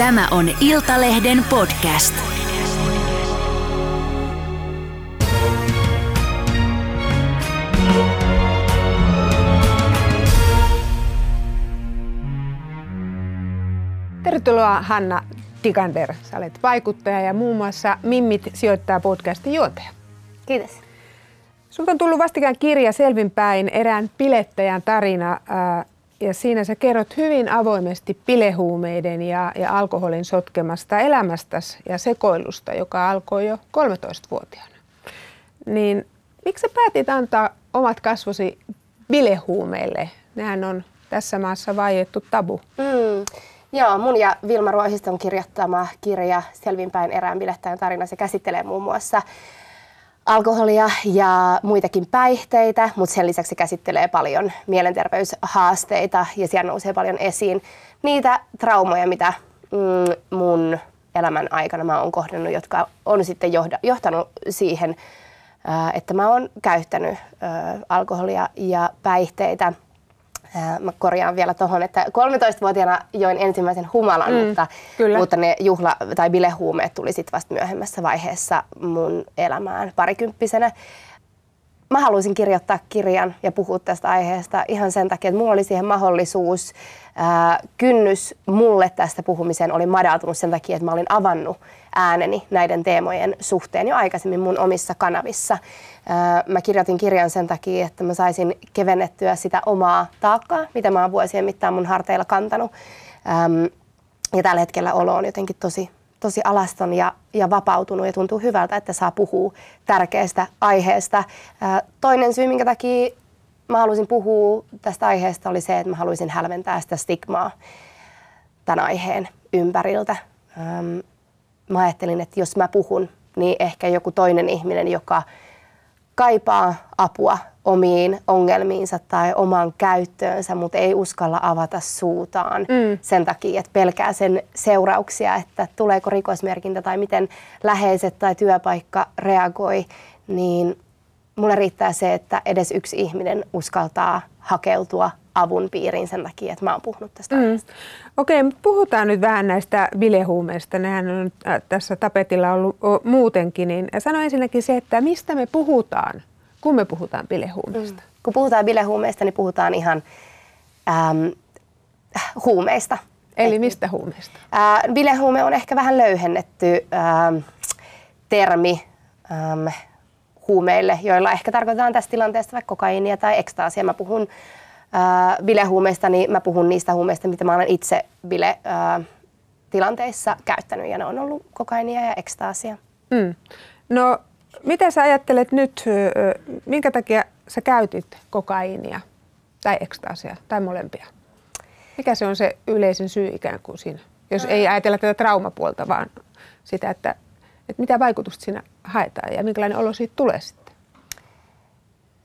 Tämä 0.00 0.28
on 0.30 0.50
Iltalehden 0.60 1.44
podcast. 1.50 2.14
Tervetuloa 14.22 14.82
Hanna 14.82 15.22
Tikander. 15.62 16.14
Sä 16.22 16.36
olet 16.36 16.58
vaikuttaja 16.62 17.20
ja 17.20 17.34
muun 17.34 17.56
muassa 17.56 17.98
Mimmit 18.02 18.42
sijoittaa 18.54 19.00
podcastin 19.00 19.54
juontaja. 19.54 19.88
Kiitos. 20.46 20.80
Sulta 21.70 21.92
on 21.92 21.98
tullut 21.98 22.18
vastikään 22.18 22.56
kirja 22.58 22.92
Selvinpäin 22.92 23.68
erään 23.68 24.10
pilettäjän 24.18 24.82
tarina 24.82 25.40
ja 26.20 26.34
siinä 26.34 26.64
sä 26.64 26.74
kerrot 26.74 27.16
hyvin 27.16 27.48
avoimesti 27.48 28.18
pilehuumeiden 28.26 29.22
ja, 29.22 29.52
ja 29.54 29.78
alkoholin 29.78 30.24
sotkemasta 30.24 30.98
elämästäsi 30.98 31.78
ja 31.88 31.98
sekoilusta, 31.98 32.74
joka 32.74 33.10
alkoi 33.10 33.46
jo 33.46 33.56
13-vuotiaana. 33.56 34.74
Niin 35.66 36.06
miksi 36.44 36.60
sä 36.60 36.68
päätit 36.74 37.08
antaa 37.08 37.50
omat 37.74 38.00
kasvosi 38.00 38.58
bilehuumeille? 39.12 40.10
Nehän 40.34 40.64
on 40.64 40.84
tässä 41.10 41.38
maassa 41.38 41.76
vaiettu 41.76 42.24
tabu. 42.30 42.60
Mm. 42.78 43.24
Joo, 43.72 43.98
mun 43.98 44.16
ja 44.16 44.36
Vilma 44.48 44.70
Ruohiston 44.70 45.18
kirjoittama 45.18 45.86
kirja 46.00 46.42
Selvinpäin 46.52 47.10
erään 47.10 47.38
bilettäjän 47.38 47.78
tarina, 47.78 48.06
se 48.06 48.16
käsittelee 48.16 48.62
muun 48.62 48.82
muassa 48.82 49.22
alkoholia 50.30 50.90
ja 51.04 51.60
muitakin 51.62 52.06
päihteitä, 52.06 52.90
mutta 52.96 53.14
sen 53.14 53.26
lisäksi 53.26 53.48
se 53.48 53.54
käsittelee 53.54 54.08
paljon 54.08 54.52
mielenterveyshaasteita 54.66 56.26
ja 56.36 56.48
siellä 56.48 56.70
nousee 56.70 56.92
paljon 56.92 57.18
esiin 57.18 57.62
niitä 58.02 58.40
traumoja, 58.58 59.06
mitä 59.06 59.32
mm, 59.70 60.38
mun 60.38 60.78
elämän 61.14 61.52
aikana 61.52 61.84
mä 61.84 62.00
oon 62.00 62.12
kohdannut, 62.12 62.52
jotka 62.52 62.88
on 63.06 63.24
sitten 63.24 63.52
johtanut 63.82 64.28
siihen, 64.48 64.96
että 65.94 66.14
mä 66.14 66.28
oon 66.28 66.48
käyttänyt 66.62 67.18
alkoholia 67.88 68.48
ja 68.56 68.90
päihteitä– 69.02 69.72
Mä 70.80 70.92
korjaan 70.98 71.36
vielä 71.36 71.54
tuohon, 71.54 71.82
että 71.82 72.04
13-vuotiaana 72.08 72.98
join 73.12 73.36
ensimmäisen 73.40 73.88
humalan, 73.92 74.32
mm, 74.32 74.46
mutta, 74.46 74.66
mutta 75.18 75.36
ne 75.36 75.56
juhla- 75.60 76.14
tai 76.16 76.30
bilehuumeet 76.30 76.94
tuli 76.94 77.12
sitten 77.12 77.32
vasta 77.32 77.54
myöhemmässä 77.54 78.02
vaiheessa 78.02 78.62
mun 78.80 79.24
elämään 79.38 79.92
parikymppisenä. 79.96 80.70
Mä 81.94 82.00
haluaisin 82.00 82.34
kirjoittaa 82.34 82.78
kirjan 82.88 83.34
ja 83.42 83.52
puhua 83.52 83.78
tästä 83.78 84.08
aiheesta 84.08 84.64
ihan 84.68 84.92
sen 84.92 85.08
takia, 85.08 85.28
että 85.28 85.38
mulla 85.38 85.52
oli 85.52 85.64
siihen 85.64 85.84
mahdollisuus. 85.84 86.72
Ää, 87.16 87.60
kynnys 87.78 88.34
mulle 88.46 88.90
tästä 88.96 89.22
puhumiseen 89.22 89.72
oli 89.72 89.86
madaltunut 89.86 90.38
sen 90.38 90.50
takia, 90.50 90.76
että 90.76 90.84
mä 90.84 90.92
olin 90.92 91.06
avannut 91.08 91.56
ääneni 91.94 92.42
näiden 92.50 92.82
teemojen 92.82 93.36
suhteen 93.40 93.88
jo 93.88 93.96
aikaisemmin 93.96 94.40
mun 94.40 94.58
omissa 94.58 94.94
kanavissa. 94.94 95.58
Mä 96.46 96.60
kirjoitin 96.60 96.98
kirjan 96.98 97.30
sen 97.30 97.46
takia, 97.46 97.86
että 97.86 98.04
mä 98.04 98.14
saisin 98.14 98.58
kevennettyä 98.72 99.36
sitä 99.36 99.62
omaa 99.66 100.06
taakkaa, 100.20 100.66
mitä 100.74 100.90
mä 100.90 101.02
oon 101.02 101.12
vuosien 101.12 101.44
mittaan 101.44 101.74
mun 101.74 101.86
harteilla 101.86 102.24
kantanut. 102.24 102.72
Ja 104.36 104.42
tällä 104.42 104.60
hetkellä 104.60 104.94
olo 104.94 105.14
on 105.14 105.24
jotenkin 105.24 105.56
tosi, 105.60 105.90
tosi 106.20 106.40
alaston 106.44 106.94
ja, 106.94 107.14
ja 107.32 107.50
vapautunut 107.50 108.06
ja 108.06 108.12
tuntuu 108.12 108.38
hyvältä, 108.38 108.76
että 108.76 108.92
saa 108.92 109.10
puhua 109.10 109.52
tärkeästä 109.86 110.46
aiheesta. 110.60 111.24
Toinen 112.00 112.34
syy, 112.34 112.46
minkä 112.46 112.64
takia 112.64 113.10
mä 113.68 113.78
halusin 113.78 114.06
puhua 114.06 114.64
tästä 114.82 115.06
aiheesta 115.06 115.50
oli 115.50 115.60
se, 115.60 115.78
että 115.78 115.90
mä 115.90 115.96
haluaisin 115.96 116.30
hälventää 116.30 116.80
sitä 116.80 116.96
stigmaa 116.96 117.50
tämän 118.64 118.84
aiheen 118.84 119.28
ympäriltä. 119.52 120.16
Mä 121.68 121.78
ajattelin, 121.78 122.20
että 122.20 122.40
jos 122.40 122.56
mä 122.56 122.68
puhun, 122.68 123.08
niin 123.36 123.56
ehkä 123.58 123.88
joku 123.88 124.12
toinen 124.12 124.48
ihminen, 124.48 124.88
joka 124.88 125.22
kaipaa 126.14 126.74
apua 126.98 127.38
omiin 127.64 128.18
ongelmiinsa 128.26 128.98
tai 129.08 129.32
omaan 129.36 129.74
käyttöönsä, 129.78 130.54
mutta 130.54 130.78
ei 130.78 130.94
uskalla 130.94 131.40
avata 131.42 131.80
suutaan 131.80 132.60
mm. 132.60 132.98
sen 133.00 133.24
takia, 133.24 133.60
että 133.60 133.70
pelkää 133.72 134.12
sen 134.12 134.42
seurauksia, 134.54 135.34
että 135.34 135.68
tuleeko 135.76 136.10
rikosmerkintä 136.10 136.82
tai 136.82 136.96
miten 136.96 137.28
läheiset 137.64 138.18
tai 138.18 138.34
työpaikka 138.34 139.06
reagoi, 139.18 139.84
niin 140.28 140.78
mulle 141.36 141.54
riittää 141.54 141.92
se, 141.92 142.14
että 142.14 142.42
edes 142.44 142.70
yksi 142.70 142.96
ihminen 143.00 143.44
uskaltaa 143.52 144.20
hakeutua 144.38 145.10
avun 145.34 145.68
piiriin 145.70 146.08
sen 146.08 146.22
takia, 146.24 146.52
että 146.52 146.64
mä 146.64 146.72
oon 146.72 146.80
puhunut 146.82 147.14
tästä 147.14 147.36
mm. 147.36 147.58
Okei, 148.16 148.42
mutta 148.42 148.58
puhutaan 148.62 149.08
nyt 149.08 149.20
vähän 149.20 149.46
näistä 149.46 149.88
bilehuumeista. 149.98 150.78
Nehän 150.78 151.08
on 151.10 151.32
äh, 151.46 151.62
tässä 151.68 151.96
tapetilla 151.96 152.52
ollut 152.52 152.76
muutenkin. 153.04 153.68
Niin 153.68 153.88
sano 153.98 154.20
ensinnäkin 154.20 154.62
se, 154.62 154.76
että 154.76 155.00
mistä 155.00 155.34
me 155.34 155.46
puhutaan, 155.52 156.22
kun 156.60 156.74
me 156.74 156.84
puhutaan 156.84 157.28
bilehuumeista? 157.28 158.02
Mm. 158.02 158.08
Kun 158.22 158.32
puhutaan 158.32 158.64
bilehuumeista, 158.64 159.24
niin 159.24 159.34
puhutaan 159.34 159.74
ihan 159.74 160.02
äm, 160.88 161.32
huumeista. 162.44 162.98
Eli 163.36 163.54
Et, 163.54 163.60
mistä 163.60 163.88
huumeista? 163.88 164.38
Äh, 164.54 164.94
bilehuume 164.94 165.44
on 165.44 165.52
ehkä 165.52 165.76
vähän 165.76 165.98
löyhennetty 165.98 166.86
äh, 166.94 167.44
termi 168.28 168.84
ähm, 169.32 169.66
huumeille, 170.48 170.98
joilla 171.02 171.32
ehkä 171.32 171.52
tarkoitetaan 171.52 171.92
tässä 171.92 172.10
tilanteessa 172.10 172.52
vaikka 172.52 172.68
kokaiinia 172.68 173.16
tai 173.16 173.38
ekstaasia. 173.38 173.84
Mä 173.84 173.94
puhun 173.94 174.22
äh, 174.94 175.44
bilehuumeista, 175.44 176.08
niin 176.08 176.32
mä 176.32 176.40
puhun 176.40 176.68
niistä 176.68 176.94
huumeista, 176.94 177.28
mitä 177.28 177.44
mä 177.44 177.54
olen 177.54 177.68
itse 177.68 178.04
bile 178.28 178.58
äh, 178.66 179.06
tilanteissa 179.70 180.36
käyttänyt 180.44 180.86
ja 180.86 180.98
ne 180.98 181.04
on 181.04 181.18
ollut 181.18 181.46
kokainia 181.52 182.00
ja 182.00 182.14
ekstaasia. 182.16 182.76
Mm. 183.10 183.34
No, 183.88 184.18
mitä 184.64 184.90
sä 184.90 185.02
ajattelet 185.02 185.52
nyt, 185.52 185.84
minkä 186.66 186.90
takia 186.90 187.24
sä 187.48 187.60
käytit 187.60 188.16
kokaiinia 188.30 189.00
tai 189.62 189.76
ekstaasia 189.80 190.36
tai 190.48 190.60
molempia? 190.60 191.06
Mikä 191.98 192.14
se 192.14 192.26
on 192.26 192.36
se 192.36 192.56
yleisin 192.66 193.08
syy 193.08 193.28
ikään 193.28 193.60
kuin 193.62 193.78
siinä? 193.78 193.98
Jos 194.30 194.44
ei 194.44 194.68
ajatella 194.68 194.98
tätä 194.98 195.14
traumapuolta, 195.14 195.88
vaan 195.88 196.10
sitä, 196.64 196.90
että, 196.90 197.10
että 197.68 197.82
mitä 197.82 197.98
vaikutusta 197.98 198.44
siinä 198.44 198.62
haetaan 198.84 199.32
ja 199.32 199.44
minkälainen 199.44 199.78
olo 199.78 199.92
siitä 199.92 200.12
tulee 200.16 200.40
sitten? 200.40 200.74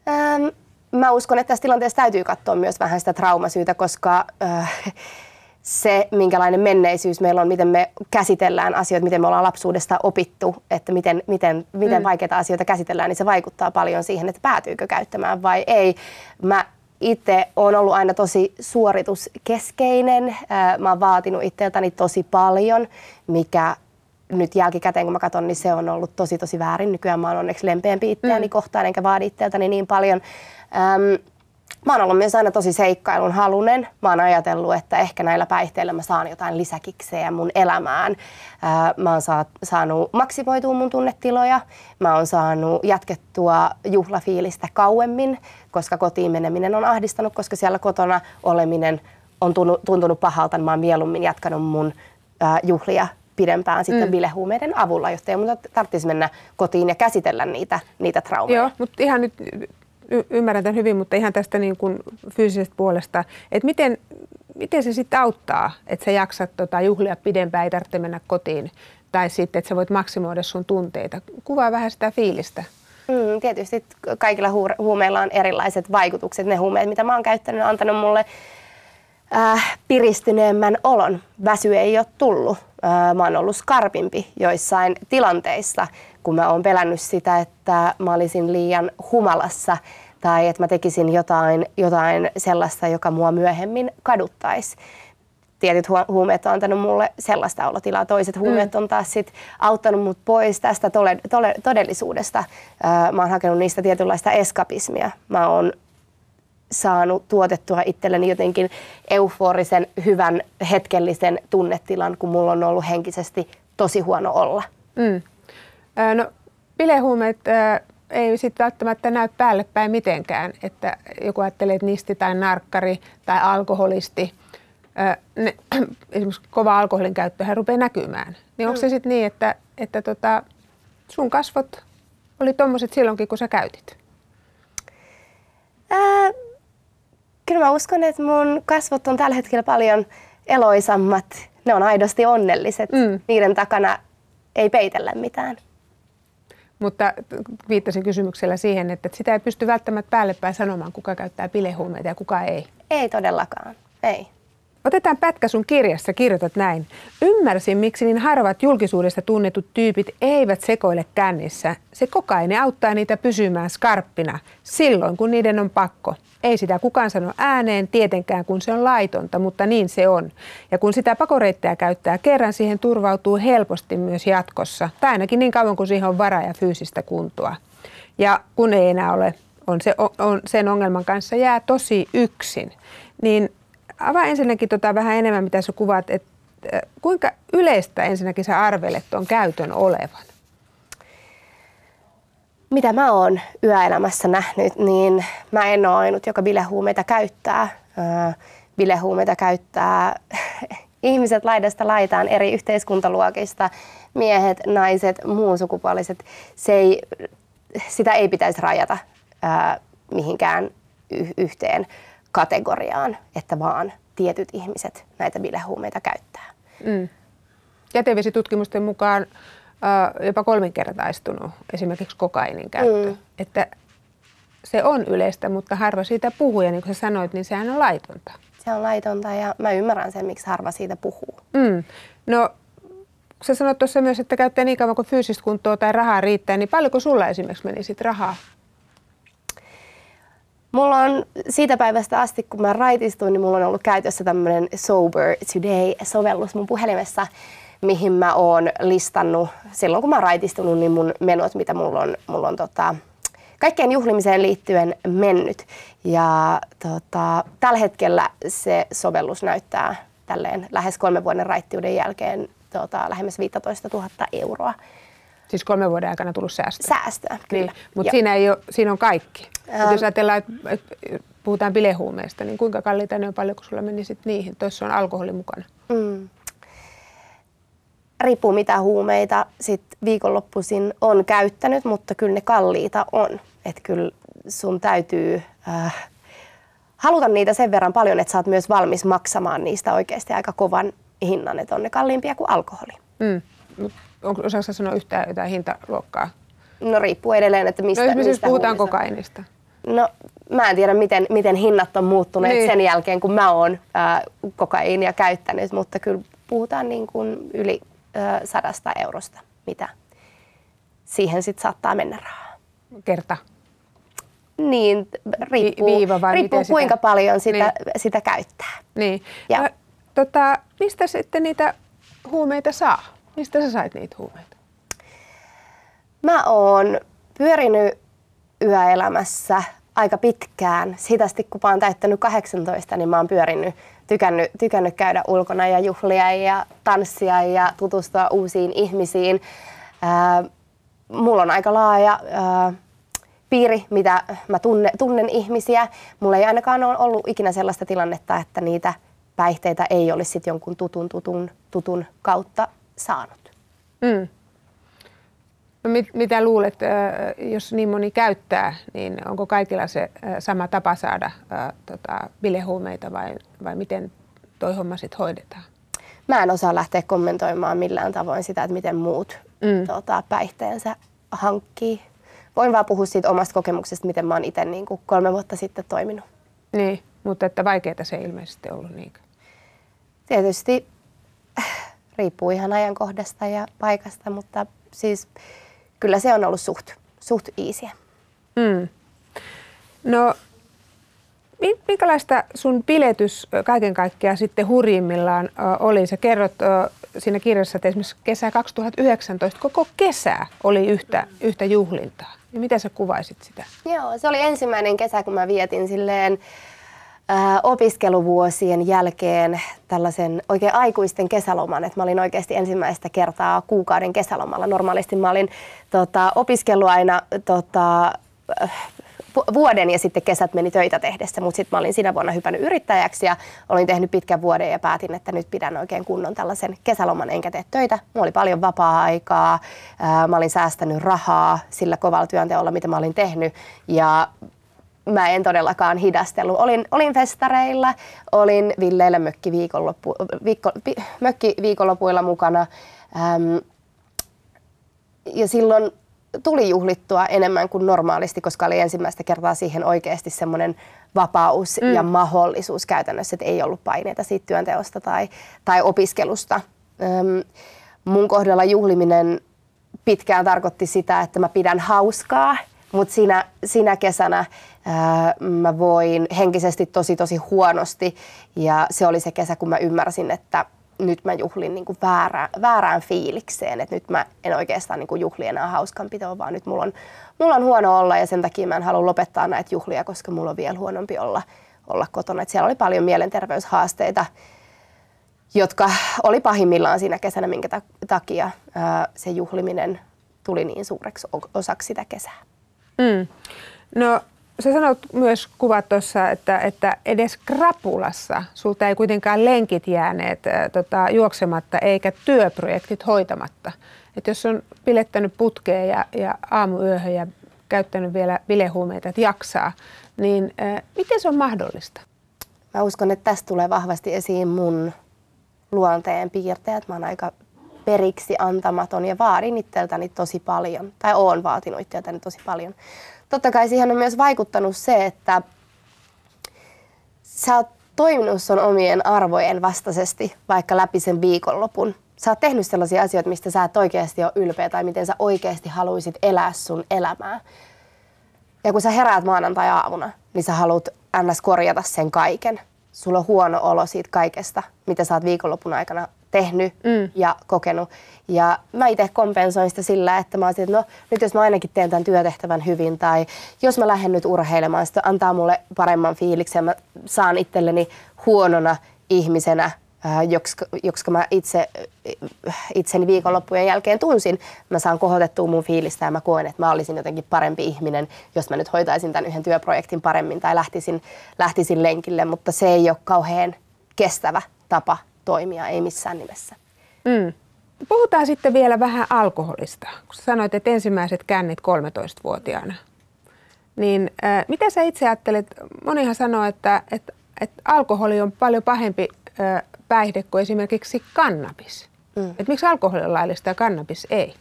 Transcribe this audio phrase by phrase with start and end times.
[0.08, 0.44] Ähm,
[0.92, 4.84] mä uskon, että tässä tilanteessa täytyy katsoa myös vähän sitä traumasyytä, koska äh,
[5.66, 10.92] se, minkälainen menneisyys meillä on, miten me käsitellään asioita, miten me ollaan lapsuudesta opittu, että
[10.92, 12.04] miten, miten, miten mm.
[12.04, 15.96] vaikeita asioita käsitellään, niin se vaikuttaa paljon siihen, että päätyykö käyttämään vai ei.
[16.42, 16.66] Mä
[17.02, 20.38] itse olen ollut aina tosi suorituskeskeinen.
[20.78, 22.88] Mä oon vaatinut itseltäni tosi paljon,
[23.28, 23.76] mikä
[24.30, 26.92] nyt jälkikäteen kun mä katson, niin se on ollut tosi tosi väärin.
[26.92, 28.50] Nykyään mä oon onneksi lempeämpi itseäni mm.
[28.50, 30.22] kohtaan, enkä vaadi itseltäni niin paljon.
[30.76, 31.35] Öm,
[31.86, 33.88] mä oon ollut myös aina tosi seikkailun halunen.
[34.02, 38.16] Mä oon ajatellut, että ehkä näillä päihteillä mä saan jotain lisäkiksejä mun elämään.
[38.98, 41.62] Mä oon saa, saanut maksimoitua mun tunnetiloja.
[42.00, 45.38] Mä oon saanut jatkettua juhlafiilistä kauemmin,
[45.72, 49.02] koska kotiin meneminen on ahdistanut, koska siellä kotona oleminen
[49.42, 49.54] on
[49.86, 50.58] tuntunut, pahalta.
[50.58, 51.94] Mä oon mieluummin jatkanut mun
[52.64, 54.12] juhlia pidempään sitten mm.
[54.12, 58.60] bilehuumeiden avulla, jotta ei mun tarvitsisi mennä kotiin ja käsitellä niitä, niitä traumeja.
[58.60, 59.34] Joo, mutta ihan nyt
[60.12, 62.00] y- ymmärrän tämän hyvin, mutta ihan tästä niin kuin
[62.30, 63.98] fyysisestä puolesta, että miten,
[64.56, 68.72] miten se sitten auttaa, että sä jaksat tota juhlia pidempään, ei tarvitse mennä kotiin,
[69.12, 71.22] tai sitten, että sä voit maksimoida sun tunteita.
[71.44, 72.64] Kuvaa vähän sitä fiilistä.
[73.08, 73.86] Mm, tietysti
[74.18, 76.46] kaikilla huumeilla on erilaiset vaikutukset.
[76.46, 78.26] Ne huumeet, mitä mä oon käyttänyt, on antanut mulle
[79.36, 81.20] äh, piristyneemmän olon.
[81.46, 82.58] Väsy ei ole tullut.
[82.84, 85.88] Äh, mä oon ollut skarpimpi joissain tilanteissa,
[86.26, 89.78] kun mä oon pelännyt sitä, että mä olisin liian humalassa
[90.22, 94.76] tai että mä tekisin jotain, jotain sellaista, joka mua myöhemmin kaduttaisi.
[95.60, 98.06] tietyt huumeet on antanut mulle sellaista olotilaa.
[98.06, 98.78] Toiset huumeet mm.
[98.78, 102.44] on taas sit auttanut mut pois tästä tole, tole, todellisuudesta.
[103.12, 105.12] Mä oon hakenut niistä tietynlaista eskapismia.
[105.28, 105.74] Mä oon
[106.72, 108.70] saanut tuotettua itselleni jotenkin
[109.10, 114.64] euforisen, hyvän, hetkellisen tunnetilan, kun mulla on ollut henkisesti tosi huono olla.
[114.96, 115.22] Mm.
[116.16, 116.32] No,
[116.78, 117.38] bilehuumeet
[118.10, 123.40] ei sitten välttämättä näy päälle päin mitenkään, että joku ajattelee, että nisti tai narkkari tai
[123.42, 124.34] alkoholisti,
[125.36, 125.56] ne,
[126.12, 128.36] esimerkiksi kova alkoholin käyttö rupeaa näkymään.
[128.58, 128.82] Niin onko mm.
[128.82, 130.44] se sitten niin, että, että tota,
[131.08, 131.84] sun kasvot
[132.40, 133.98] oli tuommoiset silloinkin, kun sä käytit?
[135.90, 136.32] Ää,
[137.46, 140.06] kyllä mä uskon, että mun kasvot on tällä hetkellä paljon
[140.48, 141.50] eloisammat.
[141.66, 142.92] Ne on aidosti onnelliset.
[142.92, 143.20] Mm.
[143.28, 144.00] Niiden takana
[144.56, 145.58] ei peitellä mitään.
[146.86, 147.14] Mutta
[147.70, 152.16] viittasin kysymyksellä siihen, että sitä ei pysty välttämättä päälle päin sanomaan, kuka käyttää bilehuumeita ja
[152.16, 152.68] kuka ei.
[152.92, 154.28] Ei todellakaan, ei.
[154.86, 156.88] Otetaan pätkä sun kirjassa, kirjoitat näin.
[157.22, 161.76] Ymmärsin, miksi niin harvat julkisuudesta tunnetut tyypit eivät sekoile kännissä.
[161.94, 166.16] Se kokaine auttaa niitä pysymään skarppina silloin, kun niiden on pakko.
[166.44, 170.32] Ei sitä kukaan sano ääneen tietenkään, kun se on laitonta, mutta niin se on.
[170.72, 174.90] Ja kun sitä pakoreitteja käyttää kerran, siihen turvautuu helposti myös jatkossa.
[175.02, 177.56] Tai ainakin niin kauan, kun siihen on varaa ja fyysistä kuntoa.
[178.18, 179.34] Ja kun ei enää ole,
[179.68, 182.72] on se, on, sen ongelman kanssa jää tosi yksin,
[183.22, 183.50] niin
[184.00, 186.28] avaa ensinnäkin tota vähän enemmän, mitä sä kuvaat, että
[187.02, 190.24] kuinka yleistä ensinnäkin sä arvelet tuon käytön olevan?
[192.70, 197.70] Mitä mä oon yöelämässä nähnyt, niin mä en ole ainut, joka bilehuumeita käyttää.
[198.78, 200.20] Bilehuumeita käyttää
[201.04, 203.70] ihmiset laidasta laitaan eri yhteiskuntaluokista,
[204.14, 206.26] miehet, naiset, muun sukupuoliset.
[206.56, 207.02] Se ei,
[207.88, 208.98] sitä ei pitäisi rajata
[210.12, 210.70] mihinkään
[211.38, 211.88] yhteen
[212.36, 216.52] kategoriaan, että vaan tietyt ihmiset näitä bilehuumeita käyttää.
[216.86, 217.10] Mm.
[217.94, 223.10] Jätevesitutkimusten mukaan äh, jopa kolminkertaistunut esimerkiksi kokainin käyttö.
[223.10, 223.18] Mm.
[223.40, 223.68] Että
[224.64, 227.80] se on yleistä, mutta harva siitä puhuu ja niin kuin sä sanoit, niin sehän on
[227.80, 228.32] laitonta.
[228.66, 231.40] Se on laitonta ja mä ymmärrän sen, miksi harva siitä puhuu.
[231.54, 231.84] Mm.
[232.28, 232.50] No
[233.44, 236.70] sä sanoit tuossa myös, että käyttää niin kauan kuin fyysistä kuntoa tai rahaa riittää, niin
[236.70, 238.36] paljonko sulla esimerkiksi meni sit rahaa
[240.76, 245.36] Mulla on siitä päivästä asti, kun mä raitistuin, niin mulla on ollut käytössä tämmöinen Sober
[245.36, 247.28] Today-sovellus mun puhelimessa,
[247.82, 252.18] mihin mä oon listannut silloin, kun mä oon raitistunut, niin mun menot, mitä mulla on,
[252.28, 252.96] mulla on tota,
[253.60, 255.66] kaikkeen juhlimiseen liittyen mennyt.
[256.04, 259.96] Ja tota, tällä hetkellä se sovellus näyttää
[260.26, 264.74] tälleen lähes kolmen vuoden raittiuden jälkeen tota, lähemmäs 15 000 euroa.
[265.48, 266.88] Siis kolmen vuoden aikana tullut säästöä?
[266.88, 267.66] Säästöä, kyllä.
[267.66, 269.50] Niin, mutta siinä, ei ole, siinä on kaikki.
[269.74, 269.92] Ähm.
[269.92, 270.78] Jos ajatellaan, että,
[271.44, 274.56] puhutaan bilehuumeista, niin kuinka kalliita ne on paljon, kun sulla meni sit niihin?
[274.56, 275.66] Tuossa on alkoholi mukana.
[275.90, 276.30] Mm.
[278.22, 283.40] Riippuu mitä huumeita sit viikonloppuisin on käyttänyt, mutta kyllä ne kalliita on.
[283.66, 284.12] Että kyllä
[284.48, 286.08] sun täytyy äh,
[286.98, 290.94] haluta niitä sen verran paljon, että sä oot myös valmis maksamaan niistä oikeasti aika kovan
[291.22, 292.94] hinnan, että on ne kalliimpia kuin alkoholi.
[293.20, 293.42] Mm
[294.24, 296.30] onko, osaako sanoa yhtään jotain hintaluokkaa?
[296.80, 299.44] No riippuu edelleen, että mistä, no, mistä siis puhutaan kokainista.
[299.88, 300.10] No
[300.50, 302.70] mä en tiedä, miten, miten hinnat on muuttuneet niin.
[302.70, 304.22] sen jälkeen, kun mä oon äh,
[304.56, 307.82] kokaiinia käyttänyt, mutta kyllä puhutaan niin kuin yli
[308.18, 309.90] äh, sadasta eurosta, mitä
[311.06, 312.56] siihen sitten saattaa mennä rahaa.
[313.06, 313.38] Kerta?
[314.58, 315.08] Niin,
[315.52, 317.02] riippuu, Vi- viiva vai riippuu kuinka sitä?
[317.02, 317.92] paljon sitä, niin.
[317.96, 318.78] sitä käyttää.
[318.96, 319.24] Niin.
[319.50, 319.62] Ja.
[319.62, 319.70] No,
[320.16, 321.74] tota, mistä sitten niitä
[322.32, 323.04] huumeita saa?
[323.36, 324.58] Mistä sä sait niitä huumeita?
[326.22, 327.00] Mä oon
[327.38, 327.98] pyörinyt
[328.62, 329.64] yöelämässä
[329.96, 330.96] aika pitkään.
[330.98, 333.76] Siitä asti, kun mä oon täyttänyt 18, niin mä oon pyörinyt,
[334.08, 339.42] tykännyt, tykännyt käydä ulkona ja juhlia ja tanssia ja tutustua uusiin ihmisiin.
[340.02, 340.44] Ää,
[341.08, 342.74] mulla on aika laaja ää,
[343.50, 345.88] piiri, mitä mä tunne, tunnen ihmisiä.
[346.20, 348.94] Mulla ei ainakaan ole ollut ikinä sellaista tilannetta, että niitä
[349.36, 353.52] päihteitä ei olisi sit jonkun tutun, tutun, tutun kautta saanut.
[354.02, 354.28] Mm.
[355.84, 356.80] No mit, mitä luulet,
[357.38, 363.36] jos niin moni käyttää, niin onko kaikilla se sama tapa saada äh, tota, bilehuumeita vai,
[363.64, 364.12] vai miten
[364.60, 365.64] toi homma sitten hoidetaan?
[366.28, 369.88] Mä en osaa lähteä kommentoimaan millään tavoin sitä, että miten muut mm.
[369.88, 370.96] tota, päihteensä
[371.32, 372.02] hankkii.
[372.56, 376.26] Voin vaan puhua siitä omasta kokemuksesta, miten mä oon itse niin kolme vuotta sitten toiminut.
[376.72, 379.20] Niin, mutta että vaikeaa se ei ilmeisesti ollut niinkö?
[380.26, 380.88] Tietysti
[382.18, 385.28] riippuu ihan ajankohdasta ja paikasta, mutta siis
[386.00, 387.92] kyllä se on ollut suht, suht iisiä.
[388.56, 388.88] Mm.
[390.04, 390.34] No,
[391.88, 396.08] Minkälaista sun piletys kaiken kaikkiaan sitten hurjimmillaan oli?
[396.08, 396.54] Sä kerrot
[397.18, 402.34] siinä kirjassa, että esimerkiksi kesä 2019 koko kesä oli yhtä, yhtä juhlintaa.
[402.54, 403.64] Ja miten sä kuvaisit sitä?
[403.86, 406.40] Joo, se oli ensimmäinen kesä, kun mä vietin silleen
[407.64, 414.68] opiskeluvuosien jälkeen tällaisen oikein aikuisten kesäloman, että mä olin oikeasti ensimmäistä kertaa kuukauden kesälomalla.
[414.68, 415.50] Normaalisti mä olin
[415.90, 418.12] tota, opiskellut aina tota,
[419.54, 423.26] vuoden ja sitten kesät meni töitä tehdessä, mutta sitten mä olin sinä vuonna hypännyt yrittäjäksi
[423.26, 423.36] ja
[423.70, 427.66] olin tehnyt pitkän vuoden ja päätin, että nyt pidän oikein kunnon tällaisen kesäloman enkä tee
[427.72, 428.00] töitä.
[428.14, 429.60] Mulla oli paljon vapaa-aikaa,
[430.28, 433.54] mä olin säästänyt rahaa sillä kovalla työnteolla, mitä mä olin tehnyt
[433.88, 434.28] ja
[435.06, 436.60] mä en todellakaan hidastellut.
[436.60, 437.94] Olin, olin festareilla,
[438.32, 440.72] olin Villeillä mökki, viikonloppu, viikko,
[441.20, 442.66] mökki viikonlopuilla mukana.
[443.16, 443.58] Ähm,
[445.34, 445.92] ja silloin
[446.44, 450.76] tuli juhlittua enemmän kuin normaalisti, koska oli ensimmäistä kertaa siihen oikeasti semmoinen
[451.16, 451.94] vapaus mm.
[451.94, 455.30] ja mahdollisuus käytännössä, että ei ollut paineita siitä työnteosta tai,
[455.66, 456.62] tai opiskelusta.
[457.02, 457.44] Öm,
[458.06, 459.42] mun kohdalla juhliminen
[460.06, 462.58] pitkään tarkoitti sitä, että mä pidän hauskaa,
[462.96, 464.46] mutta siinä, siinä kesänä
[464.86, 468.16] ää, mä voin henkisesti tosi tosi huonosti
[468.56, 470.66] ja se oli se kesä, kun mä ymmärsin, että
[471.00, 475.22] nyt mä juhlin niin kuin väärä, väärään fiilikseen, että nyt mä en oikeastaan niin kuin
[475.22, 476.94] juhli enää hauskanpitoa, vaan nyt mulla on,
[477.40, 480.50] mulla on huono olla ja sen takia mä en halua lopettaa näitä juhlia, koska mulla
[480.50, 481.42] on vielä huonompi olla,
[481.88, 482.42] olla kotona.
[482.42, 484.26] Et siellä oli paljon mielenterveyshaasteita,
[485.54, 485.90] jotka
[486.24, 490.00] oli pahimmillaan siinä kesänä, minkä takia ää, se juhliminen
[490.44, 492.55] tuli niin suureksi osaksi sitä kesää.
[492.98, 493.28] Mm.
[493.96, 494.22] No
[494.60, 500.70] sä sanot myös kuvat tuossa, että, että edes krapulassa sulta ei kuitenkaan lenkit jääneet ä,
[500.70, 503.72] tota, juoksematta eikä työprojektit hoitamatta.
[504.18, 507.28] Et jos on pilettänyt putkeen ja, ja aamuyöhön ja
[507.70, 509.72] käyttänyt vielä bilehuumeita, että jaksaa,
[510.18, 512.02] niin ä, miten se on mahdollista?
[512.74, 514.92] Mä uskon, että tästä tulee vahvasti esiin mun
[515.72, 516.88] luonteen piirteet.
[516.88, 517.32] Mä oon aika
[517.86, 522.76] periksi antamaton ja vaadin itseltäni tosi paljon, tai oon vaatinut itseltäni tosi paljon
[523.30, 525.42] totta kai siihen on myös vaikuttanut se, että
[527.24, 531.96] sä oot toiminut sun omien arvojen vastaisesti vaikka läpi sen viikonlopun.
[532.18, 535.70] Sä oot tehnyt sellaisia asioita, mistä sä et oikeasti ole ylpeä tai miten sä oikeasti
[535.70, 537.40] haluaisit elää sun elämää.
[538.64, 540.90] Ja kun sä heräät maanantai-aamuna, niin sä haluat
[541.24, 541.42] ns.
[541.42, 542.60] korjata sen kaiken.
[542.92, 547.12] Sulla on huono olo siitä kaikesta, mitä sä oot viikonlopun aikana tehnyt mm.
[547.16, 547.90] ja kokenut.
[548.28, 551.70] Ja mä itse kompensoin sitä sillä, että mä olisin, että no nyt jos mä ainakin
[551.74, 553.26] teen tämän työtehtävän hyvin tai
[553.62, 556.64] jos mä lähden nyt urheilemaan, sitä antaa mulle paremman fiiliksen.
[556.64, 556.76] Mä
[557.06, 557.88] saan itselleni
[558.26, 558.76] huonona
[559.10, 559.72] ihmisenä
[560.84, 561.70] joksi mä itse,
[562.76, 566.98] itseni viikonloppujen jälkeen tunsin, mä saan kohotettua mun fiilistä ja mä koen, että mä olisin
[566.98, 571.02] jotenkin parempi ihminen, jos mä nyt hoitaisin tämän yhden työprojektin paremmin tai lähtisin,
[571.40, 573.56] lähtisin lenkille, mutta se ei ole kauhean
[573.96, 576.56] kestävä tapa toimia, ei missään nimessä.
[577.06, 577.34] Mm.
[577.90, 579.88] Puhutaan sitten vielä vähän alkoholista.
[579.88, 582.74] Kun sanoit, että ensimmäiset kännit 13-vuotiaana,
[583.76, 585.48] niin äh, mitä sä itse ajattelet?
[585.86, 589.08] Monihan sanoo, että, että, että alkoholi on paljon pahempi
[589.40, 591.90] äh, päihde kuin esimerkiksi kannabis.
[592.16, 592.34] Mm.
[592.40, 594.34] Et miksi alkoholi on laillista ja kannabis ei?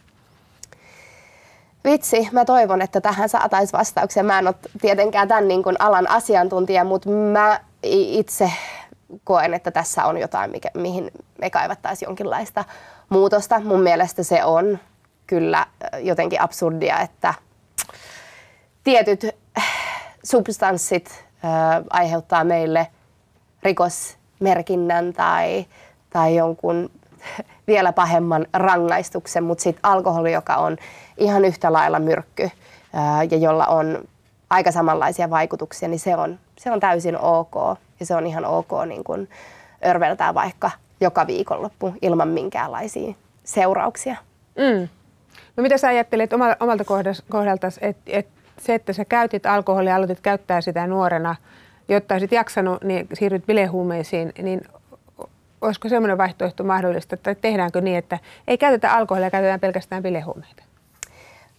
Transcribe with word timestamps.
Vitsi, 1.85 2.29
mä 2.31 2.45
toivon, 2.45 2.81
että 2.81 3.01
tähän 3.01 3.29
saataisiin 3.29 3.77
vastauksia. 3.77 4.23
Mä 4.23 4.39
en 4.39 4.47
ole 4.47 4.55
tietenkään 4.81 5.27
tämän 5.27 5.47
niin 5.47 5.63
kuin 5.63 5.75
alan 5.79 6.09
asiantuntija, 6.09 6.83
mutta 6.83 7.09
mä 7.09 7.59
itse 7.83 8.51
koen, 9.23 9.53
että 9.53 9.71
tässä 9.71 10.05
on 10.05 10.17
jotain, 10.17 10.51
mikä, 10.51 10.69
mihin 10.73 11.11
me 11.41 11.49
kaivattaisiin 11.49 12.07
jonkinlaista 12.07 12.65
muutosta. 13.09 13.59
Mun 13.59 13.81
mielestä 13.81 14.23
se 14.23 14.43
on 14.43 14.79
kyllä 15.27 15.65
jotenkin 15.99 16.41
absurdia, 16.41 16.99
että 16.99 17.33
tietyt 18.83 19.25
substanssit 20.23 21.25
äh, 21.45 21.51
aiheuttaa 21.89 22.43
meille 22.43 22.87
rikosmerkinnän 23.63 25.13
tai, 25.13 25.65
tai 26.09 26.35
jonkun 26.35 26.89
vielä 27.67 27.93
pahemman 27.93 28.45
rangaistuksen, 28.53 29.43
mutta 29.43 29.61
sitten 29.61 29.85
alkoholi, 29.85 30.33
joka 30.33 30.55
on 30.55 30.77
ihan 31.17 31.45
yhtä 31.45 31.73
lailla 31.73 31.99
myrkky 31.99 32.49
ää, 32.93 33.23
ja 33.23 33.37
jolla 33.37 33.65
on 33.65 34.07
aika 34.49 34.71
samanlaisia 34.71 35.29
vaikutuksia, 35.29 35.89
niin 35.89 35.99
se 35.99 36.15
on, 36.15 36.39
se 36.57 36.71
on 36.71 36.79
täysin 36.79 37.17
ok 37.17 37.55
ja 37.99 38.05
se 38.05 38.15
on 38.15 38.27
ihan 38.27 38.45
ok 38.45 38.71
niin 38.85 39.03
kun 39.03 39.27
örveltää 39.85 40.33
vaikka 40.33 40.71
joka 41.01 41.27
viikonloppu 41.27 41.93
ilman 42.01 42.27
minkäänlaisia 42.27 43.13
seurauksia. 43.43 44.15
Mm. 44.57 44.87
No 45.57 45.61
mitä 45.61 45.77
sä 45.77 45.87
ajattelet 45.87 46.33
omalta 46.59 46.83
kohdalta, 47.29 47.67
että 47.81 48.01
et 48.07 48.27
se, 48.57 48.75
että 48.75 48.93
sä 48.93 49.05
käytit 49.05 49.45
alkoholia, 49.45 49.95
aloitit 49.95 50.21
käyttää 50.21 50.61
sitä 50.61 50.87
nuorena, 50.87 51.35
jotta 51.87 52.13
olisit 52.13 52.31
jaksanut, 52.31 52.83
niin 52.83 53.07
siirryt 53.13 53.45
bilehuumeisiin, 53.45 54.33
niin 54.41 54.61
olisiko 55.61 55.89
semmoinen 55.89 56.17
vaihtoehto 56.17 56.63
mahdollista, 56.63 57.15
että 57.15 57.35
tehdäänkö 57.35 57.81
niin, 57.81 57.97
että 57.97 58.19
ei 58.47 58.57
käytetä 58.57 58.93
alkoholia, 58.93 59.31
käytetään 59.31 59.59
pelkästään 59.59 60.03
bilehuumeita? 60.03 60.63